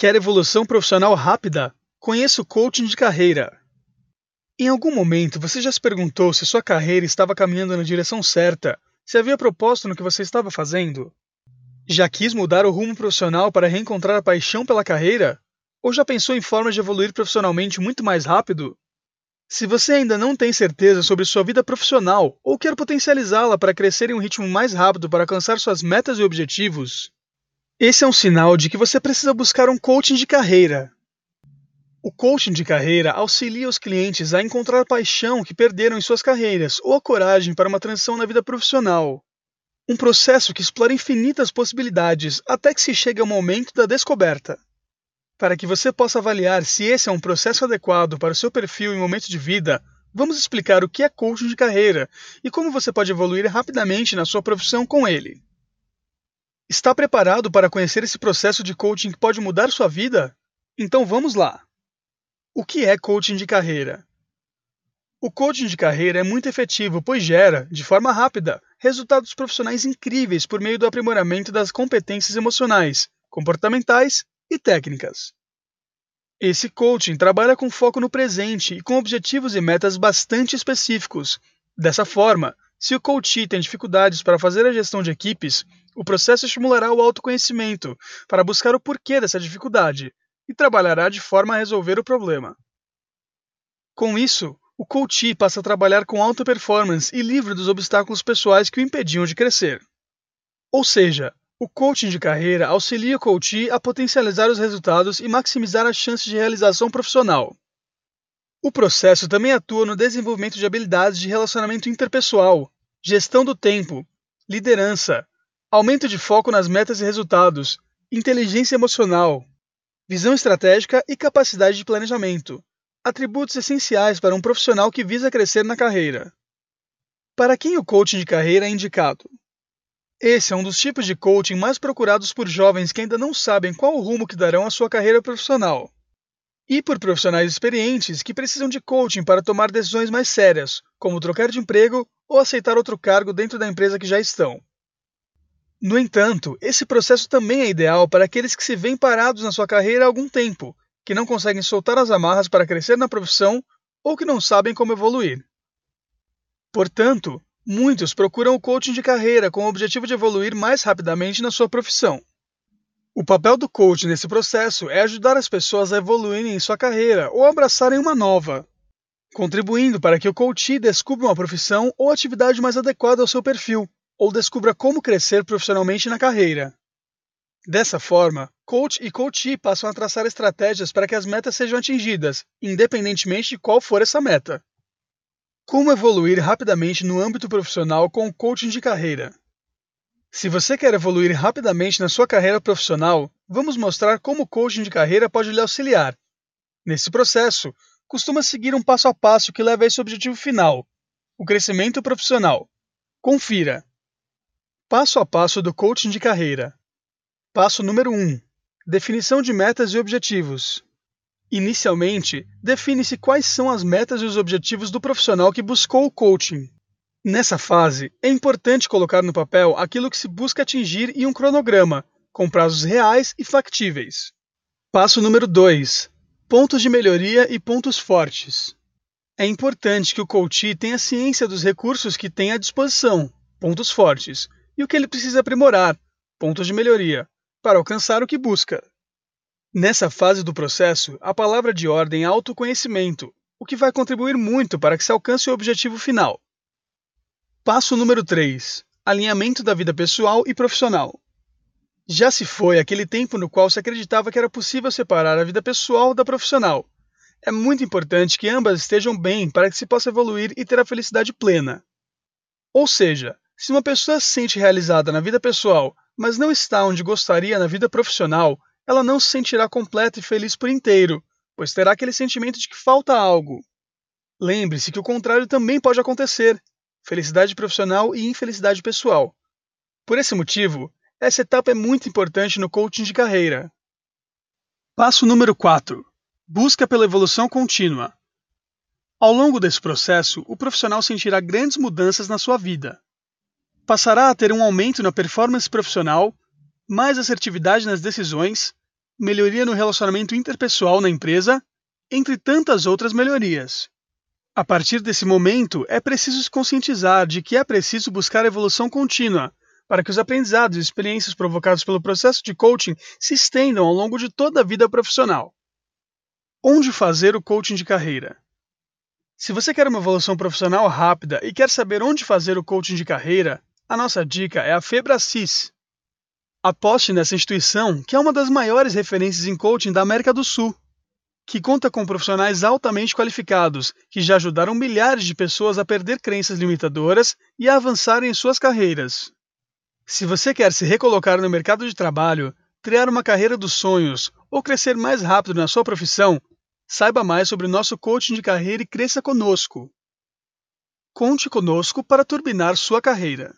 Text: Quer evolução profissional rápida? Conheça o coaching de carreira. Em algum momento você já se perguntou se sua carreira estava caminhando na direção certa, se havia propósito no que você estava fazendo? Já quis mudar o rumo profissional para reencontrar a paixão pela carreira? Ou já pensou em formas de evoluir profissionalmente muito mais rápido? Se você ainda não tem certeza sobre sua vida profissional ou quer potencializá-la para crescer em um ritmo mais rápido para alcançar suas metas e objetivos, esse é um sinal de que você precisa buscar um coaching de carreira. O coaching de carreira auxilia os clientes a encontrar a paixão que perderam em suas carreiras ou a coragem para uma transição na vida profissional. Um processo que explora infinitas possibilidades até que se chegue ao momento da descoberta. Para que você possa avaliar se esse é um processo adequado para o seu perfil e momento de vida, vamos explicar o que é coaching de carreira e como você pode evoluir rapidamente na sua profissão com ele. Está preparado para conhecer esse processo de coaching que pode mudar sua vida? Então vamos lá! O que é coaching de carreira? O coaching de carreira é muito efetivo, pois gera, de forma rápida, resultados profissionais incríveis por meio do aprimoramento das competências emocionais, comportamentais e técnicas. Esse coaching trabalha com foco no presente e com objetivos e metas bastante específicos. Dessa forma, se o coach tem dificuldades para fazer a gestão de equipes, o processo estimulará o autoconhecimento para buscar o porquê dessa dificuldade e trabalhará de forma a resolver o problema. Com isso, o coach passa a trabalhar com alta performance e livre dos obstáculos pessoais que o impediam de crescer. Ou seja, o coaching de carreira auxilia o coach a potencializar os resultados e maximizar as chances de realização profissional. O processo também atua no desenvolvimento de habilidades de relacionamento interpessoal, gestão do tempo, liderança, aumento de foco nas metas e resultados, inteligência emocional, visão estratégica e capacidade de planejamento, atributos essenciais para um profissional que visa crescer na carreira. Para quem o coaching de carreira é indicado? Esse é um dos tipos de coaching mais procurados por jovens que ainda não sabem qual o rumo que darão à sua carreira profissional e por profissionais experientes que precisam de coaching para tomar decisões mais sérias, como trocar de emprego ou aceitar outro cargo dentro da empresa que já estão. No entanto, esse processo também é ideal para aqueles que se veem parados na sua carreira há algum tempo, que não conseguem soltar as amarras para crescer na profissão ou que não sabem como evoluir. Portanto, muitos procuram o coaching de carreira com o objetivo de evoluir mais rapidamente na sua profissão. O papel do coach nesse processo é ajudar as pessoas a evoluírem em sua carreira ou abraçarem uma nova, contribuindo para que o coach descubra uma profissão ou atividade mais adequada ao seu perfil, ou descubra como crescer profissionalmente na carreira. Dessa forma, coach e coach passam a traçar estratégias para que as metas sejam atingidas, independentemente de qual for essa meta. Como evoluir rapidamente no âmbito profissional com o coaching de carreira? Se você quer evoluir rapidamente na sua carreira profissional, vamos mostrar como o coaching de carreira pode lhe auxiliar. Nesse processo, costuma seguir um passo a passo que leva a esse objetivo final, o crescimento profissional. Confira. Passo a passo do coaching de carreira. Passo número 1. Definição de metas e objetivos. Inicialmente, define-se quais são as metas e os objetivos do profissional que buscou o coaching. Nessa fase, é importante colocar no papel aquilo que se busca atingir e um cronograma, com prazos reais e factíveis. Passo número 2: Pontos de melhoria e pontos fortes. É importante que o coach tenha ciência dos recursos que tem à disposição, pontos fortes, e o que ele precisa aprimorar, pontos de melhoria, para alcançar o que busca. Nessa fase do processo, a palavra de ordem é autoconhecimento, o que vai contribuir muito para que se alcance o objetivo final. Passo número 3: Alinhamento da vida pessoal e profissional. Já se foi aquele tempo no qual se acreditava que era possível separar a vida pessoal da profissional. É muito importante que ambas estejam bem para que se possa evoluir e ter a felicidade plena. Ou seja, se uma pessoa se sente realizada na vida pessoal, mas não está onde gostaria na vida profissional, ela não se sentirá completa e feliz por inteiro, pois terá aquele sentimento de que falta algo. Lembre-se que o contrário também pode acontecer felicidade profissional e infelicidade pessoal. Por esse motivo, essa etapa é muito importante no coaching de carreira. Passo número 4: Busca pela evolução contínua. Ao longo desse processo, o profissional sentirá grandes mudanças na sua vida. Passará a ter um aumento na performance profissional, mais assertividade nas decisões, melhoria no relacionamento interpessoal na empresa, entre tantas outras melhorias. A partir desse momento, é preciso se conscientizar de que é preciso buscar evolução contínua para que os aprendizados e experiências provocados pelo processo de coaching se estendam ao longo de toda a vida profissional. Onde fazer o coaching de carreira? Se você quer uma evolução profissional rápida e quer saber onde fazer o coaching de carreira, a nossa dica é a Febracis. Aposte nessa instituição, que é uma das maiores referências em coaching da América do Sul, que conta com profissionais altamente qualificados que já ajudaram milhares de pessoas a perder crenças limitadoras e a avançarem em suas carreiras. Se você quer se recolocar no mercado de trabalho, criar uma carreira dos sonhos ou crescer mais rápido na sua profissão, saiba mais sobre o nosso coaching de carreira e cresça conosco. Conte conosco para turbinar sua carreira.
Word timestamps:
Quer 0.00 0.14
evolução 0.14 0.64
profissional 0.64 1.12
rápida? 1.16 1.74
Conheça 1.98 2.40
o 2.40 2.46
coaching 2.46 2.84
de 2.84 2.94
carreira. 2.94 3.60
Em 4.56 4.68
algum 4.68 4.94
momento 4.94 5.40
você 5.40 5.60
já 5.60 5.72
se 5.72 5.80
perguntou 5.80 6.32
se 6.32 6.46
sua 6.46 6.62
carreira 6.62 7.04
estava 7.04 7.34
caminhando 7.34 7.76
na 7.76 7.82
direção 7.82 8.22
certa, 8.22 8.78
se 9.04 9.18
havia 9.18 9.36
propósito 9.36 9.88
no 9.88 9.96
que 9.96 10.02
você 10.04 10.22
estava 10.22 10.52
fazendo? 10.52 11.12
Já 11.84 12.08
quis 12.08 12.32
mudar 12.32 12.64
o 12.64 12.70
rumo 12.70 12.94
profissional 12.94 13.50
para 13.50 13.66
reencontrar 13.66 14.18
a 14.18 14.22
paixão 14.22 14.64
pela 14.64 14.84
carreira? 14.84 15.36
Ou 15.82 15.92
já 15.92 16.04
pensou 16.04 16.36
em 16.36 16.40
formas 16.40 16.74
de 16.74 16.80
evoluir 16.80 17.12
profissionalmente 17.12 17.80
muito 17.80 18.04
mais 18.04 18.24
rápido? 18.24 18.78
Se 19.48 19.66
você 19.66 19.94
ainda 19.94 20.16
não 20.16 20.36
tem 20.36 20.52
certeza 20.52 21.02
sobre 21.02 21.24
sua 21.24 21.42
vida 21.42 21.64
profissional 21.64 22.38
ou 22.44 22.56
quer 22.56 22.76
potencializá-la 22.76 23.58
para 23.58 23.74
crescer 23.74 24.10
em 24.10 24.14
um 24.14 24.20
ritmo 24.20 24.46
mais 24.46 24.72
rápido 24.72 25.10
para 25.10 25.24
alcançar 25.24 25.58
suas 25.58 25.82
metas 25.82 26.20
e 26.20 26.22
objetivos, 26.22 27.10
esse 27.80 28.02
é 28.02 28.06
um 28.08 28.12
sinal 28.12 28.56
de 28.56 28.68
que 28.68 28.76
você 28.76 28.98
precisa 28.98 29.32
buscar 29.32 29.68
um 29.68 29.78
coaching 29.78 30.16
de 30.16 30.26
carreira. 30.26 30.90
O 32.02 32.10
coaching 32.10 32.52
de 32.52 32.64
carreira 32.64 33.12
auxilia 33.12 33.68
os 33.68 33.78
clientes 33.78 34.34
a 34.34 34.42
encontrar 34.42 34.80
a 34.80 34.84
paixão 34.84 35.44
que 35.44 35.54
perderam 35.54 35.96
em 35.96 36.00
suas 36.00 36.20
carreiras 36.20 36.80
ou 36.82 36.94
a 36.94 37.00
coragem 37.00 37.54
para 37.54 37.68
uma 37.68 37.78
transição 37.78 38.16
na 38.16 38.26
vida 38.26 38.42
profissional. 38.42 39.22
Um 39.88 39.96
processo 39.96 40.52
que 40.52 40.60
explora 40.60 40.92
infinitas 40.92 41.52
possibilidades 41.52 42.42
até 42.48 42.74
que 42.74 42.80
se 42.80 42.92
chegue 42.92 43.20
ao 43.20 43.26
momento 43.26 43.72
da 43.72 43.86
descoberta. 43.86 44.58
Para 45.38 45.56
que 45.56 45.66
você 45.66 45.92
possa 45.92 46.18
avaliar 46.18 46.64
se 46.64 46.82
esse 46.82 47.08
é 47.08 47.12
um 47.12 47.20
processo 47.20 47.64
adequado 47.64 48.18
para 48.18 48.32
o 48.32 48.36
seu 48.36 48.50
perfil 48.50 48.92
e 48.92 48.98
momento 48.98 49.28
de 49.28 49.38
vida, 49.38 49.80
vamos 50.12 50.36
explicar 50.36 50.82
o 50.82 50.88
que 50.88 51.04
é 51.04 51.08
coaching 51.08 51.46
de 51.46 51.54
carreira 51.54 52.10
e 52.42 52.50
como 52.50 52.72
você 52.72 52.92
pode 52.92 53.12
evoluir 53.12 53.46
rapidamente 53.46 54.16
na 54.16 54.24
sua 54.24 54.42
profissão 54.42 54.84
com 54.84 55.06
ele. 55.06 55.40
Está 56.68 56.94
preparado 56.94 57.50
para 57.50 57.70
conhecer 57.70 58.04
esse 58.04 58.18
processo 58.18 58.62
de 58.62 58.74
coaching 58.74 59.10
que 59.10 59.18
pode 59.18 59.40
mudar 59.40 59.72
sua 59.72 59.88
vida? 59.88 60.36
Então 60.76 61.06
vamos 61.06 61.34
lá! 61.34 61.64
O 62.54 62.62
que 62.62 62.84
é 62.84 62.98
coaching 62.98 63.36
de 63.36 63.46
carreira? 63.46 64.06
O 65.18 65.32
coaching 65.32 65.66
de 65.66 65.78
carreira 65.78 66.20
é 66.20 66.22
muito 66.22 66.46
efetivo, 66.46 67.00
pois 67.00 67.22
gera, 67.22 67.66
de 67.70 67.82
forma 67.82 68.12
rápida, 68.12 68.62
resultados 68.78 69.32
profissionais 69.32 69.86
incríveis 69.86 70.44
por 70.44 70.60
meio 70.60 70.78
do 70.78 70.86
aprimoramento 70.86 71.50
das 71.50 71.72
competências 71.72 72.36
emocionais, 72.36 73.08
comportamentais 73.30 74.26
e 74.50 74.58
técnicas. 74.58 75.32
Esse 76.38 76.68
coaching 76.68 77.16
trabalha 77.16 77.56
com 77.56 77.70
foco 77.70 77.98
no 77.98 78.10
presente 78.10 78.74
e 78.74 78.82
com 78.82 78.98
objetivos 78.98 79.56
e 79.56 79.60
metas 79.62 79.96
bastante 79.96 80.54
específicos. 80.54 81.40
Dessa 81.76 82.04
forma, 82.04 82.54
se 82.78 82.94
o 82.94 83.00
coach 83.00 83.46
tem 83.46 83.60
dificuldades 83.60 84.22
para 84.22 84.38
fazer 84.38 84.64
a 84.64 84.72
gestão 84.72 85.02
de 85.02 85.10
equipes, 85.10 85.64
o 85.96 86.04
processo 86.04 86.46
estimulará 86.46 86.92
o 86.92 87.00
autoconhecimento 87.00 87.96
para 88.28 88.44
buscar 88.44 88.74
o 88.74 88.80
porquê 88.80 89.20
dessa 89.20 89.40
dificuldade 89.40 90.14
e 90.48 90.54
trabalhará 90.54 91.08
de 91.08 91.20
forma 91.20 91.54
a 91.54 91.58
resolver 91.58 91.98
o 91.98 92.04
problema. 92.04 92.56
Com 93.94 94.16
isso, 94.16 94.56
o 94.76 94.86
coach 94.86 95.34
passa 95.34 95.58
a 95.58 95.62
trabalhar 95.62 96.06
com 96.06 96.22
alta 96.22 96.44
performance 96.44 97.14
e 97.14 97.20
livre 97.20 97.52
dos 97.52 97.66
obstáculos 97.66 98.22
pessoais 98.22 98.70
que 98.70 98.78
o 98.78 98.82
impediam 98.82 99.26
de 99.26 99.34
crescer. 99.34 99.82
Ou 100.70 100.84
seja, 100.84 101.34
o 101.58 101.68
coaching 101.68 102.08
de 102.08 102.20
carreira 102.20 102.68
auxilia 102.68 103.16
o 103.16 103.20
coach 103.20 103.68
a 103.70 103.80
potencializar 103.80 104.48
os 104.48 104.58
resultados 104.58 105.18
e 105.18 105.26
maximizar 105.26 105.84
as 105.84 105.96
chances 105.96 106.26
de 106.26 106.36
realização 106.36 106.88
profissional. 106.88 107.56
O 108.60 108.72
processo 108.72 109.28
também 109.28 109.52
atua 109.52 109.86
no 109.86 109.94
desenvolvimento 109.94 110.58
de 110.58 110.66
habilidades 110.66 111.20
de 111.20 111.28
relacionamento 111.28 111.88
interpessoal, 111.88 112.70
gestão 113.00 113.44
do 113.44 113.54
tempo, 113.54 114.04
liderança, 114.48 115.24
aumento 115.70 116.08
de 116.08 116.18
foco 116.18 116.50
nas 116.50 116.66
metas 116.66 117.00
e 117.00 117.04
resultados, 117.04 117.78
inteligência 118.10 118.74
emocional, 118.74 119.44
visão 120.08 120.34
estratégica 120.34 121.04
e 121.06 121.16
capacidade 121.16 121.76
de 121.76 121.84
planejamento, 121.84 122.62
atributos 123.04 123.54
essenciais 123.54 124.18
para 124.18 124.34
um 124.34 124.40
profissional 124.40 124.90
que 124.90 125.04
visa 125.04 125.30
crescer 125.30 125.64
na 125.64 125.76
carreira. 125.76 126.32
Para 127.36 127.56
quem 127.56 127.78
o 127.78 127.84
coaching 127.84 128.18
de 128.18 128.24
carreira 128.24 128.66
é 128.66 128.70
indicado? 128.70 129.30
Esse 130.20 130.52
é 130.52 130.56
um 130.56 130.64
dos 130.64 130.80
tipos 130.80 131.06
de 131.06 131.14
coaching 131.14 131.54
mais 131.54 131.78
procurados 131.78 132.32
por 132.32 132.48
jovens 132.48 132.90
que 132.90 133.02
ainda 133.02 133.16
não 133.16 133.32
sabem 133.32 133.72
qual 133.72 133.96
o 133.96 134.00
rumo 134.00 134.26
que 134.26 134.34
darão 134.34 134.66
à 134.66 134.70
sua 134.70 134.90
carreira 134.90 135.22
profissional 135.22 135.88
e 136.68 136.82
por 136.82 136.98
profissionais 136.98 137.50
experientes 137.50 138.22
que 138.22 138.34
precisam 138.34 138.68
de 138.68 138.80
coaching 138.80 139.24
para 139.24 139.42
tomar 139.42 139.70
decisões 139.70 140.10
mais 140.10 140.28
sérias, 140.28 140.82
como 140.98 141.18
trocar 141.20 141.50
de 141.50 141.58
emprego 141.58 142.06
ou 142.28 142.38
aceitar 142.38 142.76
outro 142.76 142.98
cargo 142.98 143.32
dentro 143.32 143.58
da 143.58 143.66
empresa 143.66 143.98
que 143.98 144.06
já 144.06 144.20
estão. 144.20 144.60
No 145.80 145.98
entanto, 145.98 146.58
esse 146.60 146.84
processo 146.84 147.28
também 147.28 147.62
é 147.62 147.68
ideal 147.68 148.08
para 148.08 148.24
aqueles 148.24 148.54
que 148.54 148.64
se 148.64 148.76
veem 148.76 148.96
parados 148.96 149.42
na 149.42 149.52
sua 149.52 149.66
carreira 149.66 150.04
há 150.04 150.06
algum 150.06 150.28
tempo, 150.28 150.76
que 151.04 151.14
não 151.14 151.24
conseguem 151.24 151.62
soltar 151.62 151.96
as 151.96 152.10
amarras 152.10 152.48
para 152.48 152.66
crescer 152.66 152.98
na 152.98 153.08
profissão 153.08 153.64
ou 154.04 154.16
que 154.16 154.24
não 154.24 154.40
sabem 154.40 154.74
como 154.74 154.92
evoluir. 154.92 155.42
Portanto, 156.72 157.40
muitos 157.64 158.12
procuram 158.12 158.54
o 158.54 158.60
coaching 158.60 158.92
de 158.92 159.02
carreira 159.02 159.50
com 159.50 159.64
o 159.64 159.68
objetivo 159.68 160.06
de 160.06 160.14
evoluir 160.14 160.54
mais 160.54 160.82
rapidamente 160.82 161.40
na 161.40 161.50
sua 161.50 161.68
profissão. 161.68 162.20
O 163.20 163.24
papel 163.24 163.56
do 163.56 163.68
coach 163.68 164.06
nesse 164.06 164.28
processo 164.28 164.88
é 164.88 165.00
ajudar 165.00 165.36
as 165.36 165.48
pessoas 165.48 165.92
a 165.92 165.96
evoluírem 165.96 166.54
em 166.54 166.60
sua 166.60 166.78
carreira 166.78 167.28
ou 167.32 167.44
abraçarem 167.44 167.98
uma 167.98 168.14
nova, 168.14 168.64
contribuindo 169.34 170.00
para 170.00 170.20
que 170.20 170.28
o 170.28 170.32
coach 170.32 170.78
descubra 170.78 171.26
uma 171.26 171.34
profissão 171.34 171.92
ou 171.98 172.12
atividade 172.12 172.60
mais 172.60 172.76
adequada 172.76 173.20
ao 173.20 173.26
seu 173.26 173.42
perfil, 173.42 173.90
ou 174.16 174.30
descubra 174.30 174.72
como 174.72 175.02
crescer 175.02 175.44
profissionalmente 175.44 176.08
na 176.08 176.16
carreira. 176.16 176.72
Dessa 177.66 177.98
forma, 177.98 178.48
coach 178.64 179.04
e 179.04 179.10
coach 179.10 179.56
passam 179.56 179.90
a 179.90 179.92
traçar 179.92 180.24
estratégias 180.24 180.92
para 180.92 181.08
que 181.08 181.16
as 181.16 181.26
metas 181.26 181.56
sejam 181.56 181.76
atingidas, 181.76 182.44
independentemente 182.62 183.48
de 183.48 183.58
qual 183.58 183.80
for 183.80 184.00
essa 184.00 184.20
meta. 184.20 184.62
Como 185.66 185.90
evoluir 185.90 186.38
rapidamente 186.38 187.04
no 187.04 187.20
âmbito 187.20 187.48
profissional 187.48 188.08
com 188.08 188.28
o 188.28 188.32
coaching 188.32 188.68
de 188.68 188.80
carreira? 188.80 189.34
Se 190.30 190.48
você 190.48 190.76
quer 190.76 190.94
evoluir 190.94 191.34
rapidamente 191.34 192.00
na 192.00 192.08
sua 192.08 192.26
carreira 192.26 192.60
profissional, 192.60 193.30
vamos 193.48 193.76
mostrar 193.76 194.20
como 194.20 194.42
o 194.42 194.46
coaching 194.46 194.82
de 194.82 194.90
carreira 194.90 195.28
pode 195.28 195.50
lhe 195.50 195.60
auxiliar. 195.60 196.16
Nesse 196.84 197.10
processo, 197.10 197.74
costuma 198.06 198.42
seguir 198.42 198.74
um 198.74 198.82
passo 198.82 199.08
a 199.08 199.14
passo 199.14 199.52
que 199.52 199.62
leva 199.62 199.84
a 199.84 199.86
esse 199.86 200.00
objetivo 200.00 200.36
final, 200.36 200.86
o 201.36 201.44
crescimento 201.44 202.02
profissional. 202.02 202.68
Confira. 203.20 203.84
Passo 204.88 205.18
a 205.18 205.26
passo 205.26 205.60
do 205.60 205.74
coaching 205.74 206.10
de 206.10 206.20
carreira. 206.20 206.74
Passo 207.52 207.82
número 207.82 208.10
1. 208.12 208.40
Definição 208.86 209.42
de 209.42 209.52
metas 209.52 209.92
e 209.92 209.98
objetivos. 209.98 210.84
Inicialmente, 211.50 212.46
define-se 212.62 213.16
quais 213.16 213.46
são 213.46 213.70
as 213.70 213.82
metas 213.82 214.20
e 214.20 214.24
os 214.24 214.36
objetivos 214.36 214.90
do 214.90 215.00
profissional 215.00 215.52
que 215.52 215.62
buscou 215.62 216.04
o 216.04 216.10
coaching. 216.10 216.70
Nessa 217.24 217.58
fase, 217.58 218.12
é 218.22 218.28
importante 218.28 218.88
colocar 218.88 219.22
no 219.22 219.32
papel 219.32 219.76
aquilo 219.76 220.08
que 220.08 220.16
se 220.16 220.28
busca 220.28 220.62
atingir 220.62 221.12
e 221.16 221.26
um 221.26 221.32
cronograma, 221.32 222.04
com 222.32 222.48
prazos 222.48 222.84
reais 222.84 223.34
e 223.36 223.44
factíveis. 223.44 224.32
Passo 224.92 225.20
número 225.20 225.46
2: 225.46 226.10
Pontos 226.48 226.80
de 226.80 226.88
melhoria 226.88 227.52
e 227.52 227.58
pontos 227.58 227.98
fortes. 227.98 228.76
É 229.36 229.44
importante 229.44 230.14
que 230.14 230.20
o 230.20 230.26
coach 230.26 230.74
tenha 230.76 230.98
ciência 230.98 231.48
dos 231.48 231.62
recursos 231.62 232.16
que 232.16 232.30
tem 232.30 232.52
à 232.52 232.56
disposição, 232.56 233.32
pontos 233.60 233.90
fortes, 233.90 234.48
e 234.76 234.84
o 234.84 234.88
que 234.88 234.96
ele 234.96 235.08
precisa 235.08 235.40
aprimorar, 235.40 235.98
pontos 236.38 236.66
de 236.66 236.72
melhoria, 236.72 237.28
para 237.60 237.78
alcançar 237.78 238.22
o 238.22 238.26
que 238.26 238.38
busca. 238.38 238.82
Nessa 239.74 240.08
fase 240.08 240.42
do 240.42 240.54
processo, 240.54 241.18
a 241.20 241.34
palavra 241.34 241.74
de 241.74 241.88
ordem 241.88 242.22
é 242.22 242.26
autoconhecimento, 242.26 243.34
o 243.58 243.66
que 243.66 243.76
vai 243.76 243.92
contribuir 243.92 244.36
muito 244.36 244.78
para 244.78 244.96
que 244.96 245.04
se 245.04 245.12
alcance 245.12 245.50
o 245.50 245.52
objetivo 245.52 245.98
final. 245.98 246.40
Passo 247.68 247.98
número 247.98 248.24
3: 248.24 248.82
Alinhamento 249.04 249.62
da 249.62 249.74
vida 249.74 249.92
pessoal 249.92 250.42
e 250.46 250.54
profissional. 250.54 251.20
Já 252.08 252.30
se 252.30 252.46
foi 252.46 252.78
aquele 252.78 253.04
tempo 253.04 253.36
no 253.36 253.46
qual 253.50 253.68
se 253.68 253.78
acreditava 253.78 254.32
que 254.32 254.38
era 254.38 254.48
possível 254.48 254.90
separar 254.90 255.38
a 255.38 255.44
vida 255.44 255.60
pessoal 255.60 256.14
da 256.14 256.24
profissional. 256.24 256.88
É 257.44 257.52
muito 257.52 257.84
importante 257.84 258.38
que 258.38 258.48
ambas 258.48 258.80
estejam 258.80 259.14
bem 259.14 259.50
para 259.50 259.68
que 259.68 259.76
se 259.76 259.86
possa 259.86 260.08
evoluir 260.08 260.50
e 260.56 260.64
ter 260.64 260.78
a 260.78 260.84
felicidade 260.86 261.30
plena. 261.30 261.84
Ou 262.72 262.86
seja, 262.86 263.36
se 263.54 263.70
uma 263.70 263.82
pessoa 263.82 264.18
se 264.18 264.28
sente 264.28 264.58
realizada 264.58 265.12
na 265.12 265.20
vida 265.20 265.38
pessoal, 265.38 265.94
mas 266.16 266.38
não 266.38 266.50
está 266.50 266.86
onde 266.86 267.02
gostaria 267.02 267.58
na 267.58 267.66
vida 267.66 267.86
profissional, 267.86 268.58
ela 268.86 269.04
não 269.04 269.20
se 269.20 269.26
sentirá 269.26 269.68
completa 269.68 270.20
e 270.20 270.22
feliz 270.22 270.56
por 270.56 270.70
inteiro, 270.70 271.22
pois 271.54 271.74
terá 271.74 271.92
aquele 271.92 272.14
sentimento 272.14 272.58
de 272.58 272.66
que 272.66 272.76
falta 272.76 273.12
algo. 273.12 273.60
Lembre-se 274.40 274.90
que 274.90 274.98
o 274.98 275.02
contrário 275.02 275.46
também 275.46 275.78
pode 275.78 276.00
acontecer 276.00 276.58
felicidade 277.02 277.54
profissional 277.54 278.14
e 278.14 278.26
infelicidade 278.26 278.82
pessoal. 278.82 279.34
Por 280.06 280.18
esse 280.18 280.34
motivo, 280.34 280.92
essa 281.20 281.42
etapa 281.42 281.70
é 281.70 281.74
muito 281.74 282.08
importante 282.08 282.60
no 282.60 282.70
coaching 282.70 283.02
de 283.02 283.12
carreira. 283.12 283.72
Passo 284.94 285.26
número 285.26 285.54
4: 285.54 286.04
Busca 286.46 286.86
pela 286.86 287.04
evolução 287.04 287.48
contínua. 287.48 288.12
Ao 289.20 289.32
longo 289.32 289.58
desse 289.58 289.80
processo, 289.80 290.44
o 290.46 290.56
profissional 290.56 291.02
sentirá 291.02 291.40
grandes 291.40 291.76
mudanças 291.76 292.28
na 292.28 292.38
sua 292.38 292.56
vida. 292.56 293.00
Passará 293.84 294.30
a 294.30 294.34
ter 294.34 294.52
um 294.52 294.62
aumento 294.62 295.02
na 295.02 295.10
performance 295.10 295.68
profissional, 295.68 296.32
mais 296.88 297.18
assertividade 297.18 297.84
nas 297.84 298.00
decisões, 298.00 298.72
melhoria 299.18 299.66
no 299.66 299.72
relacionamento 299.72 300.34
interpessoal 300.34 301.00
na 301.00 301.08
empresa, 301.08 301.62
entre 302.10 302.38
tantas 302.38 302.86
outras 302.86 303.12
melhorias. 303.12 303.90
A 304.58 304.64
partir 304.64 305.00
desse 305.00 305.24
momento, 305.24 305.86
é 305.88 306.00
preciso 306.00 306.42
se 306.42 306.50
conscientizar 306.50 307.28
de 307.28 307.40
que 307.40 307.56
é 307.56 307.62
preciso 307.62 308.10
buscar 308.10 308.44
evolução 308.44 308.90
contínua 308.90 309.54
para 309.86 310.02
que 310.02 310.10
os 310.10 310.18
aprendizados 310.18 310.76
e 310.76 310.80
experiências 310.80 311.32
provocados 311.32 311.84
pelo 311.84 312.02
processo 312.02 312.42
de 312.42 312.56
coaching 312.56 312.96
se 313.20 313.34
estendam 313.34 313.86
ao 313.86 313.92
longo 313.92 314.18
de 314.18 314.28
toda 314.28 314.58
a 314.58 314.64
vida 314.64 314.88
profissional. 314.88 315.54
Onde 316.60 316.90
fazer 316.90 317.36
o 317.36 317.40
coaching 317.40 317.76
de 317.76 317.84
carreira? 317.84 318.36
Se 319.36 319.52
você 319.52 319.72
quer 319.72 319.86
uma 319.86 320.00
evolução 320.00 320.36
profissional 320.36 320.88
rápida 320.88 321.38
e 321.44 321.52
quer 321.52 321.70
saber 321.70 322.02
onde 322.02 322.24
fazer 322.24 322.58
o 322.58 322.64
coaching 322.64 322.96
de 322.96 323.04
carreira, 323.04 323.62
a 323.88 323.96
nossa 323.96 324.26
dica 324.26 324.62
é 324.62 324.72
a 324.72 324.80
Febracis. 324.80 325.72
Aposte 326.64 327.12
nessa 327.12 327.36
instituição, 327.36 328.02
que 328.02 328.16
é 328.16 328.18
uma 328.18 328.32
das 328.32 328.50
maiores 328.50 328.92
referências 328.92 329.46
em 329.46 329.56
coaching 329.56 329.92
da 329.92 330.02
América 330.02 330.34
do 330.34 330.42
Sul, 330.42 330.74
que 331.48 331.62
conta 331.62 331.90
com 331.90 332.04
profissionais 332.04 332.62
altamente 332.62 333.14
qualificados 333.16 333.94
que 334.10 334.20
já 334.20 334.36
ajudaram 334.36 334.74
milhares 334.74 335.24
de 335.24 335.34
pessoas 335.34 335.78
a 335.78 335.84
perder 335.84 336.20
crenças 336.20 336.58
limitadoras 336.58 337.34
e 337.58 337.70
a 337.70 337.76
avançarem 337.76 338.28
em 338.28 338.34
suas 338.34 338.58
carreiras. 338.58 339.32
Se 340.04 340.26
você 340.26 340.52
quer 340.52 340.74
se 340.74 340.84
recolocar 340.84 341.40
no 341.40 341.48
mercado 341.48 341.88
de 341.88 341.94
trabalho, 341.94 342.54
criar 342.82 343.08
uma 343.08 343.22
carreira 343.22 343.56
dos 343.56 343.72
sonhos 343.72 344.30
ou 344.50 344.62
crescer 344.62 344.94
mais 344.94 345.22
rápido 345.22 345.58
na 345.58 345.66
sua 345.66 345.82
profissão, 345.82 346.38
saiba 346.86 347.24
mais 347.24 347.48
sobre 347.48 347.64
o 347.64 347.70
nosso 347.70 347.96
coaching 347.96 348.34
de 348.34 348.42
carreira 348.42 348.82
e 348.82 348.86
cresça 348.86 349.22
conosco. 349.22 349.90
Conte 351.14 351.48
conosco 351.48 352.04
para 352.04 352.26
turbinar 352.26 352.76
sua 352.76 353.00
carreira. 353.00 353.57